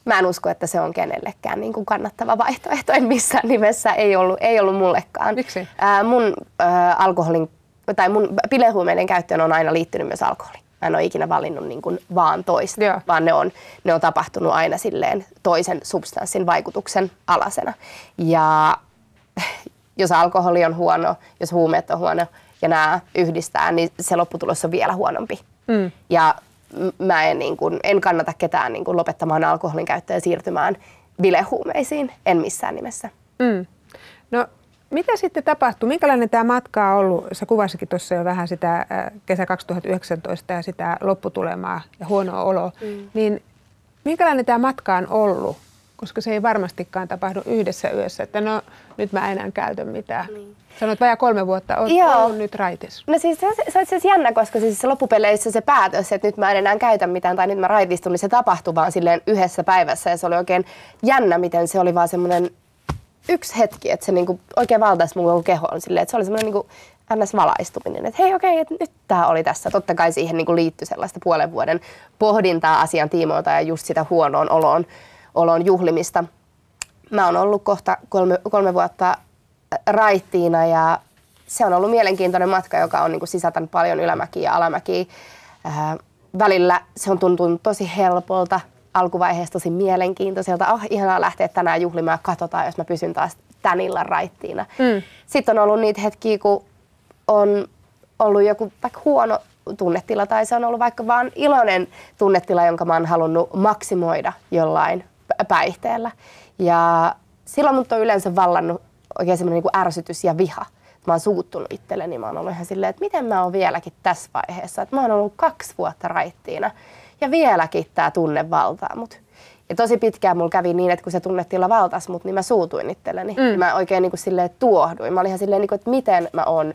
Mä 0.07 0.19
en 0.19 0.27
usko, 0.27 0.49
että 0.49 0.67
se 0.67 0.81
on 0.81 0.93
kenellekään 0.93 1.61
niin 1.61 1.73
kuin 1.73 1.87
kannattava 1.87 2.39
vaihtoehto. 2.39 2.93
En 2.93 3.05
missään 3.05 3.49
nimessä 3.49 3.93
ei 3.93 4.17
ollut, 4.17 4.39
ei 4.41 4.61
ollut 4.61 4.77
mullekaan. 4.77 5.35
Miksi? 5.35 5.69
Ää, 5.79 6.03
mun 6.03 6.35
ää, 6.59 6.95
alkoholin, 6.95 7.51
tai 7.97 8.09
mun 8.09 8.29
bilehuumeiden 8.51 9.07
käyttöön 9.07 9.41
on 9.41 9.53
aina 9.53 9.73
liittynyt 9.73 10.07
myös 10.07 10.23
alkoholi. 10.23 10.59
Mä 10.81 10.87
en 10.87 10.95
ole 10.95 11.05
ikinä 11.05 11.29
valinnut 11.29 11.69
niin 11.69 11.83
kuin 11.83 11.99
vaan 12.15 12.45
toista, 12.45 12.85
Joo. 12.85 13.01
vaan 13.09 13.25
ne 13.25 13.33
on, 13.33 13.53
ne 13.85 13.95
on 13.95 14.01
tapahtunut 14.01 14.53
aina 14.53 14.79
silleen 14.79 15.27
toisen 15.43 15.81
substanssin 15.83 16.47
vaikutuksen 16.47 17.11
alasena. 17.27 17.73
Ja 18.19 18.77
jos 19.97 20.13
alkoholi 20.13 20.65
on 20.65 20.77
huono, 20.77 21.15
jos 21.41 21.53
huumeet 21.53 21.91
on 21.91 21.99
huono 21.99 22.27
ja 22.63 22.69
nämä 22.69 23.01
yhdistää, 23.15 23.73
niin 23.73 23.91
se 24.01 24.17
lopputulos 24.17 24.65
on 24.65 24.71
vielä 24.71 24.93
huonompi. 24.93 25.41
Mm. 25.67 25.91
Ja 26.11 26.35
mä 26.99 27.25
en, 27.25 27.39
niin 27.39 27.57
kuin, 27.57 27.81
en 27.83 28.01
kannata 28.01 28.33
ketään 28.39 28.73
niin 28.73 28.85
kuin, 28.85 28.97
lopettamaan 28.97 29.45
alkoholin 29.45 29.85
käyttöä 29.85 30.17
ja 30.17 30.21
siirtymään 30.21 30.77
bilehuumeisiin, 31.23 32.13
en 32.27 32.37
missään 32.37 32.75
nimessä. 32.75 33.11
Mm. 33.39 33.67
No 34.31 34.47
mitä 34.91 35.17
sitten 35.17 35.45
tapahtui? 35.45 35.89
Minkälainen 35.89 36.31
tämä 36.31 36.45
matka 36.45 36.91
on 36.91 36.99
ollut? 36.99 37.27
Sä 37.33 37.47
kuvasikin 37.47 37.89
tuossa 37.89 38.15
jo 38.15 38.25
vähän 38.25 38.49
sitä 38.49 38.79
äh, 38.79 38.87
kesä 39.27 39.47
2019 39.47 40.53
ja 40.53 40.63
sitä 40.63 40.97
lopputulemaa 41.01 41.81
ja 42.01 42.07
huonoa 42.07 42.43
oloa. 42.43 42.73
Mm. 42.81 43.09
Niin 43.15 43.43
minkälainen 44.05 44.45
tämä 44.45 44.59
matka 44.59 44.97
on 44.97 45.09
ollut? 45.09 45.57
Koska 45.97 46.21
se 46.21 46.33
ei 46.33 46.43
varmastikaan 46.43 47.09
tapahdu 47.09 47.41
yhdessä 47.47 47.91
yössä, 47.91 48.23
että 48.23 48.41
no 48.41 48.63
nyt 48.97 49.13
mä 49.13 49.33
enää 49.33 49.51
käytä 49.51 49.85
mitään. 49.85 50.27
Niin. 50.35 50.57
Sanoit 50.81 51.01
vajaa 51.01 51.17
kolme 51.17 51.47
vuotta, 51.47 51.77
Joo. 51.99 52.25
ollut 52.25 52.39
nyt 52.39 52.55
raitis. 52.55 53.03
No 53.07 53.19
siis 53.19 53.41
se, 53.41 53.47
se 53.69 53.79
on 53.79 53.87
siis 53.87 54.05
jännä, 54.05 54.33
koska 54.33 54.61
siis 54.61 54.85
loppupeleissä 54.85 55.51
se 55.51 55.61
päätös, 55.61 56.13
että 56.13 56.29
nyt 56.29 56.37
mä 56.37 56.51
en 56.51 56.57
enää 56.57 56.79
käytä 56.79 57.07
mitään 57.07 57.37
tai 57.37 57.47
nyt 57.47 57.59
mä 57.59 57.69
raitistun, 57.69 58.13
niin 58.13 58.19
se 58.19 58.29
tapahtui 58.29 58.75
vaan 58.75 58.93
silleen 58.93 59.21
yhdessä 59.27 59.65
päivässä 59.65 60.11
ja 60.11 60.17
se 60.17 60.27
oli 60.27 60.37
oikein 60.37 60.65
jännä, 61.03 61.39
miten 61.39 61.69
se 61.69 61.81
oli 61.81 61.95
vaan 61.95 62.09
semmoinen 62.09 62.51
yksi 63.29 63.59
hetki, 63.59 63.91
että 63.91 64.07
se 64.07 64.13
niinku 64.13 64.41
oikein 64.57 64.81
valtaisi 64.81 65.19
mun 65.19 65.45
kehon 65.45 65.81
silleen, 65.81 66.03
että 66.03 66.11
se 66.11 66.17
oli 66.17 66.25
semmoinen 66.25 66.45
niinku 66.45 66.67
ns. 67.15 67.35
valaistuminen, 67.35 68.07
että 68.07 68.23
hei 68.23 68.35
okei, 68.35 68.61
okay, 68.61 68.77
nyt 68.81 68.91
tämä 69.09 69.27
oli 69.27 69.45
tässä. 69.45 69.71
Totta 69.71 69.95
kai 69.95 70.13
siihen 70.13 70.37
niinku 70.37 70.57
liittyi 70.57 70.87
sellaista 70.87 71.21
puolen 71.23 71.53
vuoden 71.53 71.81
pohdintaa 72.19 72.81
asian 72.81 73.11
tiimoilta 73.11 73.51
ja 73.51 73.61
just 73.61 73.87
sitä 73.87 74.07
huonoon 74.11 74.51
oloon, 74.51 74.87
oloon 75.37 75.67
juhlimista. 75.67 76.25
Mä 77.11 77.27
oon 77.27 77.37
ollut 77.37 77.63
kohta 77.63 77.97
kolme, 78.09 78.39
kolme 78.51 78.75
vuotta 78.75 79.17
raittiina 79.87 80.67
ja 80.67 80.99
se 81.47 81.67
on 81.67 81.73
ollut 81.73 81.91
mielenkiintoinen 81.91 82.49
matka, 82.49 82.79
joka 82.79 83.03
on 83.03 83.11
niinku 83.13 83.27
sisältänyt 83.27 83.71
paljon 83.71 84.01
ylämäkiä 84.01 84.43
ja 84.43 84.57
alamäkiä. 84.57 85.05
Äh, 85.67 85.99
välillä 86.39 86.81
se 86.97 87.11
on 87.11 87.19
tuntunut 87.19 87.63
tosi 87.63 87.91
helpolta, 87.97 88.61
alkuvaiheessa 88.95 89.53
tosi 89.53 89.71
mielenkiintoiselta. 89.71 90.73
Oh, 90.73 90.81
ihanaa 90.91 91.21
lähteä 91.21 91.49
tänään 91.49 91.81
juhlimaan, 91.81 92.19
katsotaan, 92.23 92.67
jos 92.67 92.79
mä 92.79 92.85
pysyn 92.85 93.15
taas 93.15 93.37
tän 93.63 93.81
illan 93.81 94.07
raittiina. 94.07 94.67
Mm. 94.79 95.03
Sitten 95.27 95.59
on 95.59 95.65
ollut 95.65 95.81
niitä 95.81 96.01
hetkiä, 96.01 96.39
kun 96.39 96.65
on 97.29 97.69
ollut 98.19 98.43
joku 98.43 98.73
vaikka 98.83 99.01
huono 99.05 99.39
tunnetila 99.77 100.27
tai 100.27 100.47
se 100.47 100.57
on 100.57 100.65
ollut 100.65 100.81
vaikka 100.81 101.07
vaan 101.07 101.31
iloinen 101.35 101.89
tunnetila, 102.19 102.67
jonka 102.67 102.85
mä 102.85 102.93
oon 102.93 103.07
halunnut 103.07 103.55
maksimoida 103.55 104.33
jollain 104.51 105.05
päihteellä. 105.45 106.11
Ja 106.59 107.15
silloin 107.45 107.77
mut 107.77 107.93
on 107.93 108.01
yleensä 108.01 108.35
vallannut 108.37 108.83
oikein 109.19 109.39
semmoinen 109.39 109.63
niin 109.63 109.81
ärsytys 109.87 110.25
ja 110.25 110.37
viha. 110.37 110.67
Mä 111.07 111.13
oon 111.13 111.21
suuttunut 111.21 111.73
itselleni. 111.73 112.19
Mä 112.19 112.27
oon 112.27 112.39
ollut 112.39 112.53
ihan 112.53 112.67
silleen, 112.67 112.91
että 112.91 113.05
miten 113.05 113.25
mä 113.25 113.43
oon 113.43 113.53
vieläkin 113.53 113.93
tässä 114.03 114.31
vaiheessa. 114.35 114.83
Että 114.83 114.97
mä 114.97 115.03
oon 115.03 115.11
ollut 115.11 115.33
kaksi 115.37 115.75
vuotta 115.79 116.09
raittiina 116.09 116.71
ja 117.21 117.31
vieläkin 117.31 117.87
tämä 117.95 118.11
tunne 118.11 118.51
valtaa 118.51 118.97
mut. 118.97 119.21
Ja 119.69 119.77
tosi 119.77 119.97
pitkään 119.97 120.37
mulla 120.37 120.51
kävi 120.51 120.75
niin, 120.75 120.91
että 120.91 121.03
kun 121.03 121.13
se 121.13 121.21
tunnetila 121.21 121.69
valtas 121.69 122.09
mut, 122.09 122.25
niin 122.25 122.35
mä 122.35 122.43
suutuin 122.43 122.91
itselleni. 122.91 123.33
Mm. 123.33 123.53
Ja 123.53 123.59
mä 123.59 123.75
oikein 123.75 124.03
niin 124.03 124.11
kuin 124.11 124.21
silleen 124.21 124.51
tuohduin. 124.59 125.13
Mä 125.13 125.21
olin 125.21 125.29
ihan 125.29 125.39
silleen, 125.39 125.61
niin 125.61 125.69
kuin, 125.69 125.77
että 125.77 125.91
miten 125.91 126.29
mä 126.33 126.45
oon 126.45 126.75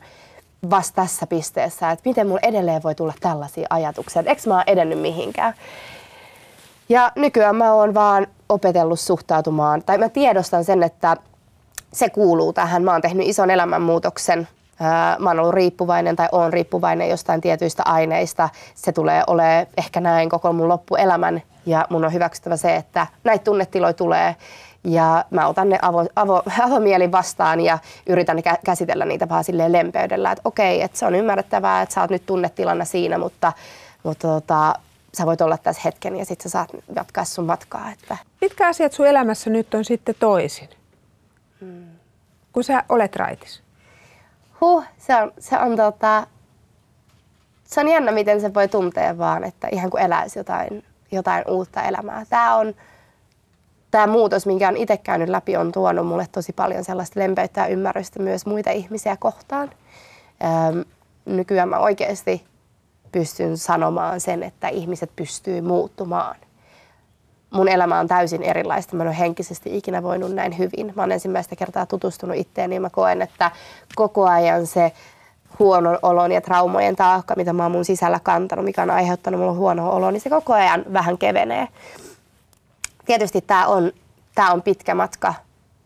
vasta 0.69 0.95
tässä 0.95 1.27
pisteessä, 1.27 1.91
että 1.91 2.09
miten 2.09 2.27
mulla 2.27 2.39
edelleen 2.43 2.83
voi 2.83 2.95
tulla 2.95 3.13
tällaisia 3.19 3.67
ajatuksia, 3.69 4.19
että 4.19 4.31
eikö 4.31 4.41
mä 4.47 4.53
oon 4.53 4.63
edennyt 4.67 4.99
mihinkään. 4.99 5.53
Ja 6.89 7.11
nykyään 7.15 7.55
mä 7.55 7.73
oon 7.73 7.93
vaan 7.93 8.27
opetellut 8.51 8.99
suhtautumaan, 8.99 9.83
tai 9.85 9.97
mä 9.97 10.09
tiedostan 10.09 10.63
sen, 10.63 10.83
että 10.83 11.17
se 11.93 12.09
kuuluu 12.09 12.53
tähän. 12.53 12.83
Mä 12.83 12.91
oon 12.91 13.01
tehnyt 13.01 13.27
ison 13.27 13.51
elämänmuutoksen. 13.51 14.47
Mä 15.19 15.29
oon 15.29 15.39
ollut 15.39 15.53
riippuvainen 15.53 16.15
tai 16.15 16.27
oon 16.31 16.53
riippuvainen 16.53 17.09
jostain 17.09 17.41
tietyistä 17.41 17.83
aineista. 17.85 18.49
Se 18.75 18.91
tulee 18.91 19.23
olemaan 19.27 19.67
ehkä 19.77 19.99
näin 19.99 20.29
koko 20.29 20.53
mun 20.53 20.67
loppuelämän 20.67 21.41
ja 21.65 21.85
mun 21.89 22.05
on 22.05 22.13
hyväksyttävä 22.13 22.57
se, 22.57 22.75
että 22.75 23.07
näitä 23.23 23.43
tunnetiloja 23.43 23.93
tulee 23.93 24.35
ja 24.83 25.25
mä 25.29 25.47
otan 25.47 25.69
ne 25.69 25.79
avo, 25.81 26.05
avo, 26.15 26.43
avomielin 26.67 27.11
vastaan 27.11 27.59
ja 27.59 27.77
yritän 28.07 28.37
käsitellä 28.65 29.05
niitä 29.05 29.29
vaan 29.29 29.43
silleen 29.43 29.71
lempeydellä, 29.71 30.31
että 30.31 30.41
okei, 30.45 30.81
että 30.81 30.97
se 30.97 31.05
on 31.05 31.15
ymmärrettävää, 31.15 31.81
että 31.81 31.95
sä 31.95 32.01
oot 32.01 32.09
nyt 32.09 32.25
tunnetilanna 32.25 32.85
siinä, 32.85 33.17
mutta, 33.17 33.53
mutta 34.03 34.27
tota, 34.27 34.73
sä 35.17 35.25
voit 35.25 35.41
olla 35.41 35.57
tässä 35.57 35.81
hetken 35.85 36.15
ja 36.15 36.25
sitten 36.25 36.43
sä 36.43 36.49
saat 36.49 36.69
jatkaa 36.95 37.25
sun 37.25 37.45
matkaa. 37.45 37.91
Että. 37.91 38.17
Mitkä 38.41 38.67
asiat 38.67 38.93
sun 38.93 39.07
elämässä 39.07 39.49
nyt 39.49 39.73
on 39.73 39.85
sitten 39.85 40.15
toisin, 40.19 40.69
hmm. 41.61 41.87
kun 42.53 42.63
sä 42.63 42.83
olet 42.89 43.15
raitis? 43.15 43.63
Huh, 44.61 44.83
se 44.97 45.15
on, 45.15 45.31
se 45.39 45.57
on 45.57 45.75
tota, 45.77 46.27
se 47.63 47.81
on 47.81 47.87
jännä, 47.87 48.11
miten 48.11 48.41
se 48.41 48.53
voi 48.53 48.67
tuntea 48.67 49.17
vaan, 49.17 49.43
että 49.43 49.67
ihan 49.71 49.89
kuin 49.89 50.03
eläisi 50.03 50.39
jotain, 50.39 50.83
jotain 51.11 51.43
uutta 51.47 51.83
elämää. 51.83 52.25
Tämä 52.29 52.55
on, 52.55 52.75
tämä 53.91 54.07
muutos, 54.07 54.45
minkä 54.45 54.69
olen 54.69 54.81
itse 54.81 54.97
käynyt 54.97 55.29
läpi, 55.29 55.57
on 55.57 55.71
tuonut 55.71 56.07
mulle 56.07 56.27
tosi 56.31 56.53
paljon 56.53 56.83
sellaista 56.83 57.19
lempeyttä 57.19 57.61
ja 57.61 57.67
ymmärrystä 57.67 58.19
myös 58.19 58.45
muita 58.45 58.71
ihmisiä 58.71 59.17
kohtaan. 59.17 59.71
Öm, 60.43 60.83
nykyään 61.25 61.69
mä 61.69 61.79
oikeasti 61.79 62.50
pystyn 63.11 63.57
sanomaan 63.57 64.21
sen, 64.21 64.43
että 64.43 64.67
ihmiset 64.67 65.11
pystyy 65.15 65.61
muuttumaan. 65.61 66.35
Mun 67.51 67.67
elämä 67.67 67.99
on 67.99 68.07
täysin 68.07 68.43
erilaista. 68.43 68.95
Mä 68.95 69.03
en 69.03 69.07
ole 69.09 69.19
henkisesti 69.19 69.77
ikinä 69.77 70.03
voinut 70.03 70.31
näin 70.31 70.57
hyvin. 70.57 70.93
Mä 70.95 71.03
olen 71.03 71.11
ensimmäistä 71.11 71.55
kertaa 71.55 71.85
tutustunut 71.85 72.37
itteeni 72.37 72.75
ja 72.75 72.81
mä 72.81 72.89
koen, 72.89 73.21
että 73.21 73.51
koko 73.95 74.27
ajan 74.27 74.67
se 74.67 74.91
huonon 75.59 75.99
olon 76.01 76.31
ja 76.31 76.41
traumojen 76.41 76.95
taakka, 76.95 77.33
mitä 77.37 77.53
mä 77.53 77.63
oon 77.63 77.71
mun 77.71 77.85
sisällä 77.85 78.19
kantanut, 78.23 78.65
mikä 78.65 78.83
on 78.83 78.89
aiheuttanut 78.89 79.39
mulle 79.39 79.53
huono 79.53 79.91
olo, 79.91 80.11
niin 80.11 80.21
se 80.21 80.29
koko 80.29 80.53
ajan 80.53 80.85
vähän 80.93 81.17
kevenee 81.17 81.67
tietysti 83.05 83.41
tämä 83.41 83.67
on, 83.67 83.91
tää 84.35 84.51
on 84.51 84.61
pitkä 84.61 84.95
matka. 84.95 85.33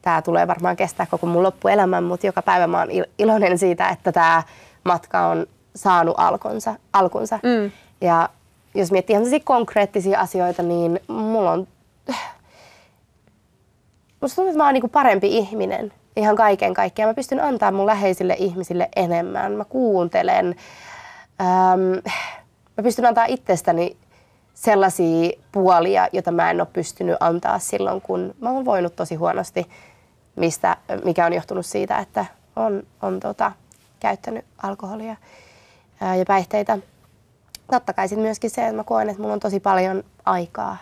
Tämä 0.01 0.21
tulee 0.21 0.47
varmaan 0.47 0.75
kestää 0.75 1.05
koko 1.05 1.27
mun 1.27 1.43
loppuelämän, 1.43 2.03
mutta 2.03 2.25
joka 2.25 2.41
päivä 2.41 2.67
mä 2.67 2.79
oon 2.79 2.89
iloinen 3.17 3.57
siitä, 3.57 3.89
että 3.89 4.11
tämä 4.11 4.43
matka 4.83 5.27
on 5.27 5.47
saanut 5.75 6.15
alkunsa. 6.17 6.75
alkunsa. 6.93 7.39
Mm. 7.43 7.71
Ja 8.01 8.29
jos 8.75 8.91
miettii 8.91 9.15
ihan 9.15 9.41
konkreettisia 9.43 10.19
asioita, 10.19 10.63
niin 10.63 10.99
mulla 11.07 11.51
on... 11.51 11.67
Musta 14.21 14.35
tuntuu, 14.35 14.49
että 14.49 14.57
mä 14.57 14.65
oon 14.65 14.73
niinku 14.73 14.87
parempi 14.87 15.37
ihminen 15.37 15.93
ihan 16.15 16.35
kaiken 16.35 16.73
kaikkiaan. 16.73 17.09
Mä 17.09 17.13
pystyn 17.13 17.43
antaa 17.43 17.71
mun 17.71 17.85
läheisille 17.85 18.35
ihmisille 18.39 18.89
enemmän. 18.95 19.51
Mä 19.51 19.65
kuuntelen. 19.65 20.55
Ähm, 21.41 21.81
mä 22.77 22.83
pystyn 22.83 23.05
antaa 23.05 23.25
itsestäni 23.25 23.97
sellaisia 24.53 25.31
puolia, 25.51 26.07
joita 26.13 26.31
mä 26.31 26.51
en 26.51 26.61
ole 26.61 26.67
pystynyt 26.73 27.15
antaa 27.19 27.59
silloin, 27.59 28.01
kun 28.01 28.35
mä 28.39 28.49
oon 28.49 28.65
voinut 28.65 28.95
tosi 28.95 29.15
huonosti, 29.15 29.65
mistä, 30.35 30.77
mikä 31.03 31.25
on 31.25 31.33
johtunut 31.33 31.65
siitä, 31.65 31.97
että 31.97 32.25
on, 32.55 32.83
on 33.01 33.19
tota, 33.19 33.51
käyttänyt 33.99 34.45
alkoholia 34.63 35.15
ja 36.01 36.25
päihteitä. 36.27 36.77
Totta 37.71 37.93
kai 37.93 38.07
sitten 38.07 38.25
myöskin 38.25 38.49
se, 38.49 38.61
että 38.61 38.75
mä 38.75 38.83
koen, 38.83 39.09
että 39.09 39.21
mulla 39.21 39.33
on 39.33 39.39
tosi 39.39 39.59
paljon 39.59 40.03
aikaa 40.25 40.77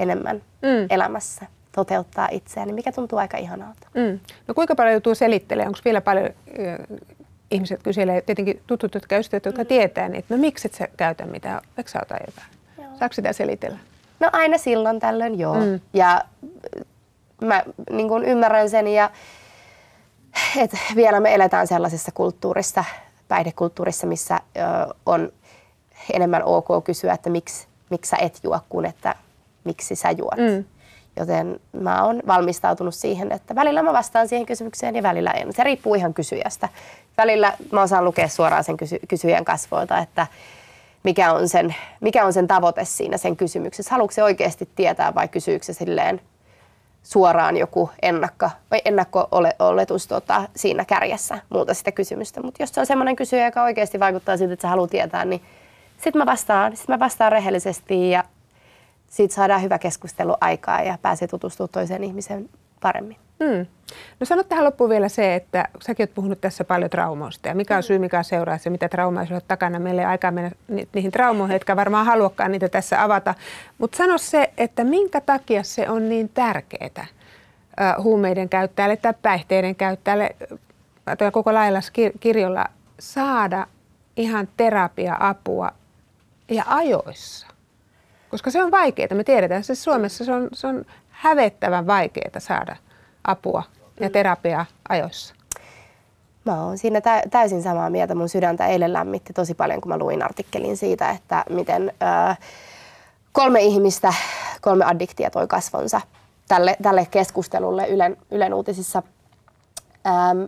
enemmän 0.00 0.36
mm. 0.62 0.86
elämässä 0.90 1.46
toteuttaa 1.72 2.28
itseäni, 2.30 2.72
mikä 2.72 2.92
tuntuu 2.92 3.18
aika 3.18 3.36
ihanalta. 3.36 3.88
Mm. 3.94 4.20
No 4.48 4.54
kuinka 4.54 4.74
paljon 4.74 4.92
joutuu 4.92 5.14
selittelemään? 5.14 5.68
Onko 5.68 5.80
vielä 5.84 6.00
paljon 6.00 6.26
äh, 6.26 6.98
ihmiset 7.50 7.82
kyselee, 7.82 8.20
tietenkin 8.20 8.62
tutut, 8.66 8.94
jotka 8.94 9.16
ystävät, 9.16 9.44
jotka 9.44 9.62
mm. 9.62 9.68
tietää, 9.68 10.08
niin, 10.08 10.18
että 10.18 10.34
no 10.34 10.40
miksi 10.40 10.68
et 10.68 10.74
sä 10.74 10.88
käytä 10.96 11.26
mitään, 11.26 11.60
eikö 11.78 11.90
sä 11.90 11.98
ota 12.02 12.14
jotain? 12.26 12.48
Saako 12.98 13.12
sitä 13.12 13.32
selitellä? 13.32 13.78
No 14.20 14.30
aina 14.32 14.58
silloin 14.58 15.00
tällöin 15.00 15.38
joo. 15.38 15.54
Mm. 15.54 15.80
Ja 15.92 16.24
mä 17.42 17.62
niin 17.90 18.24
ymmärrän 18.26 18.70
sen 18.70 18.88
ja 18.88 19.10
että 20.56 20.78
vielä 20.96 21.20
me 21.20 21.34
eletään 21.34 21.66
sellaisessa 21.66 22.12
kulttuurissa, 22.12 22.84
päihdekulttuurissa, 23.28 24.06
missä 24.06 24.40
ö, 24.56 24.94
on 25.06 25.32
enemmän 26.12 26.42
ok 26.44 26.66
kysyä, 26.84 27.12
että 27.12 27.30
miksi, 27.30 27.66
miksi 27.90 28.10
sä 28.10 28.16
et 28.16 28.40
juo, 28.42 28.60
kuin 28.68 28.86
että 28.86 29.14
miksi 29.64 29.94
sä 29.94 30.10
juot. 30.10 30.36
Mm. 30.36 30.64
Joten 31.16 31.60
mä 31.72 32.04
oon 32.04 32.22
valmistautunut 32.26 32.94
siihen, 32.94 33.32
että 33.32 33.54
välillä 33.54 33.82
mä 33.82 33.92
vastaan 33.92 34.28
siihen 34.28 34.46
kysymykseen 34.46 34.96
ja 34.96 35.02
välillä 35.02 35.30
en. 35.30 35.52
Se 35.52 35.64
riippuu 35.64 35.94
ihan 35.94 36.14
kysyjästä. 36.14 36.68
Välillä 37.16 37.52
mä 37.72 37.82
osaan 37.82 38.04
lukea 38.04 38.28
suoraan 38.28 38.64
sen 38.64 38.76
kysy- 38.76 39.00
kysyjän 39.08 39.44
kasvoilta, 39.44 39.98
että 39.98 40.26
mikä 41.02 41.32
on, 41.32 41.48
sen, 41.48 41.74
mikä 42.00 42.24
on 42.24 42.32
sen 42.32 42.48
tavoite 42.48 42.84
siinä 42.84 43.16
sen 43.16 43.36
kysymyksessä. 43.36 43.90
Haluatko 43.90 44.14
se 44.14 44.22
oikeasti 44.22 44.68
tietää 44.76 45.14
vai 45.14 45.28
kysyykö 45.28 45.64
se 45.64 45.72
silleen 45.72 46.20
suoraan 47.08 47.56
joku 47.56 47.90
ennakko, 48.02 48.50
vai 48.70 48.80
ennakko-oletus 48.84 50.06
tota, 50.06 50.48
siinä 50.56 50.84
kärjessä 50.84 51.38
muuta 51.48 51.74
sitä 51.74 51.92
kysymystä. 51.92 52.42
Mutta 52.42 52.62
jos 52.62 52.70
se 52.70 52.80
on 52.80 52.86
semmoinen 52.86 53.16
kysyjä, 53.16 53.44
joka 53.44 53.62
oikeasti 53.62 54.00
vaikuttaa 54.00 54.36
siltä, 54.36 54.52
että 54.52 54.62
sä 54.62 54.68
haluat 54.68 54.90
tietää, 54.90 55.24
niin 55.24 55.42
sitten 55.96 56.18
mä 56.20 56.26
vastaan, 56.26 56.76
sit 56.76 56.88
mä 56.88 56.98
vastaan 56.98 57.32
rehellisesti 57.32 58.10
ja 58.10 58.24
siitä 59.06 59.34
saadaan 59.34 59.62
hyvä 59.62 59.78
keskustelu 59.78 60.34
aikaa 60.40 60.82
ja 60.82 60.98
pääsee 61.02 61.28
tutustumaan 61.28 61.70
toiseen 61.72 62.04
ihmiseen 62.04 62.48
paremmin. 62.80 63.16
Mm. 63.40 63.66
No 64.20 64.26
sano 64.26 64.42
tähän 64.42 64.64
loppuun 64.64 64.90
vielä 64.90 65.08
se, 65.08 65.34
että 65.34 65.68
säkin 65.82 66.04
olet 66.04 66.14
puhunut 66.14 66.40
tässä 66.40 66.64
paljon 66.64 66.90
traumoista 66.90 67.48
ja 67.48 67.54
mikä 67.54 67.76
on 67.76 67.82
syy, 67.82 67.98
mikä 67.98 68.18
on 68.18 68.24
seuraa 68.24 68.58
se, 68.58 68.70
mitä 68.70 68.88
traumaa 68.88 69.24
on 69.30 69.40
takana. 69.48 69.78
Meillä 69.78 70.02
ei 70.02 70.06
aikaa 70.06 70.30
mennä 70.30 70.50
ni- 70.68 70.88
niihin 70.94 71.10
traumoihin, 71.10 71.54
jotka 71.54 71.76
varmaan 71.76 72.06
haluakaan 72.06 72.52
niitä 72.52 72.68
tässä 72.68 73.02
avata. 73.02 73.34
Mutta 73.78 73.96
sano 73.96 74.18
se, 74.18 74.52
että 74.56 74.84
minkä 74.84 75.20
takia 75.20 75.62
se 75.62 75.88
on 75.88 76.08
niin 76.08 76.28
tärkeää 76.28 77.06
huumeiden 78.02 78.48
käyttäjälle 78.48 78.96
tai 78.96 79.14
päihteiden 79.22 79.76
käyttäjälle 79.76 80.36
tai 81.18 81.30
koko 81.30 81.54
lailla 81.54 81.80
kirjolla 82.20 82.64
saada 82.98 83.66
ihan 84.16 84.48
terapia-apua 84.56 85.70
ja 86.48 86.64
ajoissa? 86.66 87.46
Koska 88.30 88.50
se 88.50 88.62
on 88.62 88.70
vaikeaa, 88.70 89.14
me 89.14 89.24
tiedetään. 89.24 89.64
Siis 89.64 89.84
Suomessa 89.84 90.24
se 90.24 90.32
on, 90.32 90.48
se 90.52 90.66
on 90.66 90.84
hävettävän 91.18 91.86
vaikeaa 91.86 92.40
saada 92.40 92.76
apua 93.24 93.62
ja 94.00 94.10
terapiaa 94.10 94.66
ajoissa. 94.88 95.34
Mä 96.44 96.64
oon 96.64 96.78
siinä 96.78 97.00
täysin 97.30 97.62
samaa 97.62 97.90
mieltä. 97.90 98.14
Mun 98.14 98.28
sydäntä 98.28 98.66
eilen 98.66 98.92
lämmitti 98.92 99.32
tosi 99.32 99.54
paljon, 99.54 99.80
kun 99.80 99.88
mä 99.88 99.98
luin 99.98 100.22
artikkelin 100.22 100.76
siitä, 100.76 101.10
että 101.10 101.44
miten 101.50 101.92
ö, 102.02 102.34
kolme 103.32 103.60
ihmistä, 103.60 104.14
kolme 104.60 104.84
addiktia 104.84 105.30
toi 105.30 105.46
kasvonsa 105.46 106.00
tälle, 106.48 106.76
tälle 106.82 107.06
keskustelulle 107.10 107.88
Ylen, 107.88 108.16
Ylen 108.30 108.54
uutisissa. 108.54 109.02
Ähm, 110.06 110.42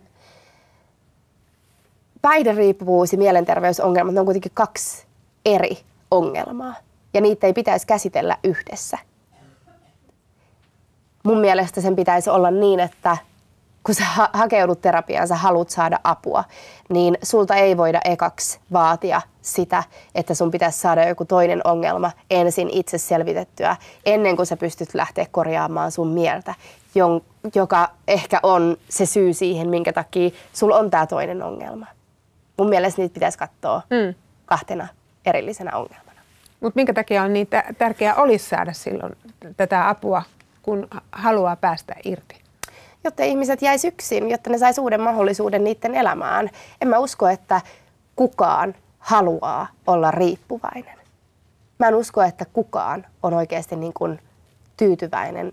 päihderiippuvuus 2.22 3.12
ja 3.12 3.18
mielenterveysongelmat, 3.18 4.14
ne 4.14 4.20
on 4.20 4.26
kuitenkin 4.26 4.52
kaksi 4.54 5.06
eri 5.44 5.78
ongelmaa. 6.10 6.74
Ja 7.14 7.20
niitä 7.20 7.46
ei 7.46 7.52
pitäisi 7.52 7.86
käsitellä 7.86 8.36
yhdessä. 8.44 8.98
Mun 11.22 11.40
mielestä 11.40 11.80
sen 11.80 11.96
pitäisi 11.96 12.30
olla 12.30 12.50
niin, 12.50 12.80
että 12.80 13.16
kun 13.82 13.94
sä 13.94 14.04
ha- 14.04 14.30
hakeudut 14.32 14.80
terapiaan, 14.80 15.28
sä 15.28 15.34
haluat 15.34 15.70
saada 15.70 15.98
apua, 16.04 16.44
niin 16.90 17.18
sulta 17.22 17.54
ei 17.54 17.76
voida 17.76 18.00
ekaksi 18.04 18.60
vaatia 18.72 19.22
sitä, 19.42 19.84
että 20.14 20.34
sun 20.34 20.50
pitäisi 20.50 20.80
saada 20.80 21.08
joku 21.08 21.24
toinen 21.24 21.60
ongelma 21.64 22.10
ensin 22.30 22.70
itse 22.70 22.98
selvitettyä, 22.98 23.76
ennen 24.06 24.36
kuin 24.36 24.46
sä 24.46 24.56
pystyt 24.56 24.94
lähteä 24.94 25.26
korjaamaan 25.30 25.92
sun 25.92 26.08
mieltä, 26.08 26.54
joka 27.54 27.88
ehkä 28.08 28.40
on 28.42 28.76
se 28.88 29.06
syy 29.06 29.32
siihen, 29.32 29.68
minkä 29.68 29.92
takia 29.92 30.30
sulla 30.52 30.78
on 30.78 30.90
tämä 30.90 31.06
toinen 31.06 31.42
ongelma. 31.42 31.86
Mun 32.56 32.68
mielestä 32.68 33.02
niitä 33.02 33.14
pitäisi 33.14 33.38
katsoa 33.38 33.82
mm. 33.90 34.14
kahtena 34.46 34.88
erillisenä 35.26 35.76
ongelmana. 35.76 36.20
Mutta 36.60 36.78
minkä 36.78 36.92
takia 36.92 37.22
on 37.22 37.32
niin 37.32 37.48
tärkeää 37.78 38.14
olisi 38.14 38.48
saada 38.48 38.72
silloin 38.72 39.16
tätä 39.56 39.88
apua, 39.88 40.22
kun 40.62 40.88
haluaa 41.12 41.56
päästä 41.56 41.94
irti? 42.04 42.40
jotta 43.04 43.22
ihmiset 43.22 43.62
jäisi 43.62 43.88
yksin, 43.88 44.30
jotta 44.30 44.50
ne 44.50 44.58
saisi 44.58 44.80
uuden 44.80 45.00
mahdollisuuden 45.00 45.64
niiden 45.64 45.94
elämään. 45.94 46.50
En 46.80 46.88
mä 46.88 46.98
usko, 46.98 47.28
että 47.28 47.60
kukaan 48.16 48.74
haluaa 48.98 49.66
olla 49.86 50.10
riippuvainen. 50.10 50.98
Mä 51.78 51.88
en 51.88 51.94
usko, 51.94 52.22
että 52.22 52.44
kukaan 52.44 53.06
on 53.22 53.34
oikeasti 53.34 53.76
niin 53.76 53.92
kuin 53.92 54.18
tyytyväinen 54.76 55.52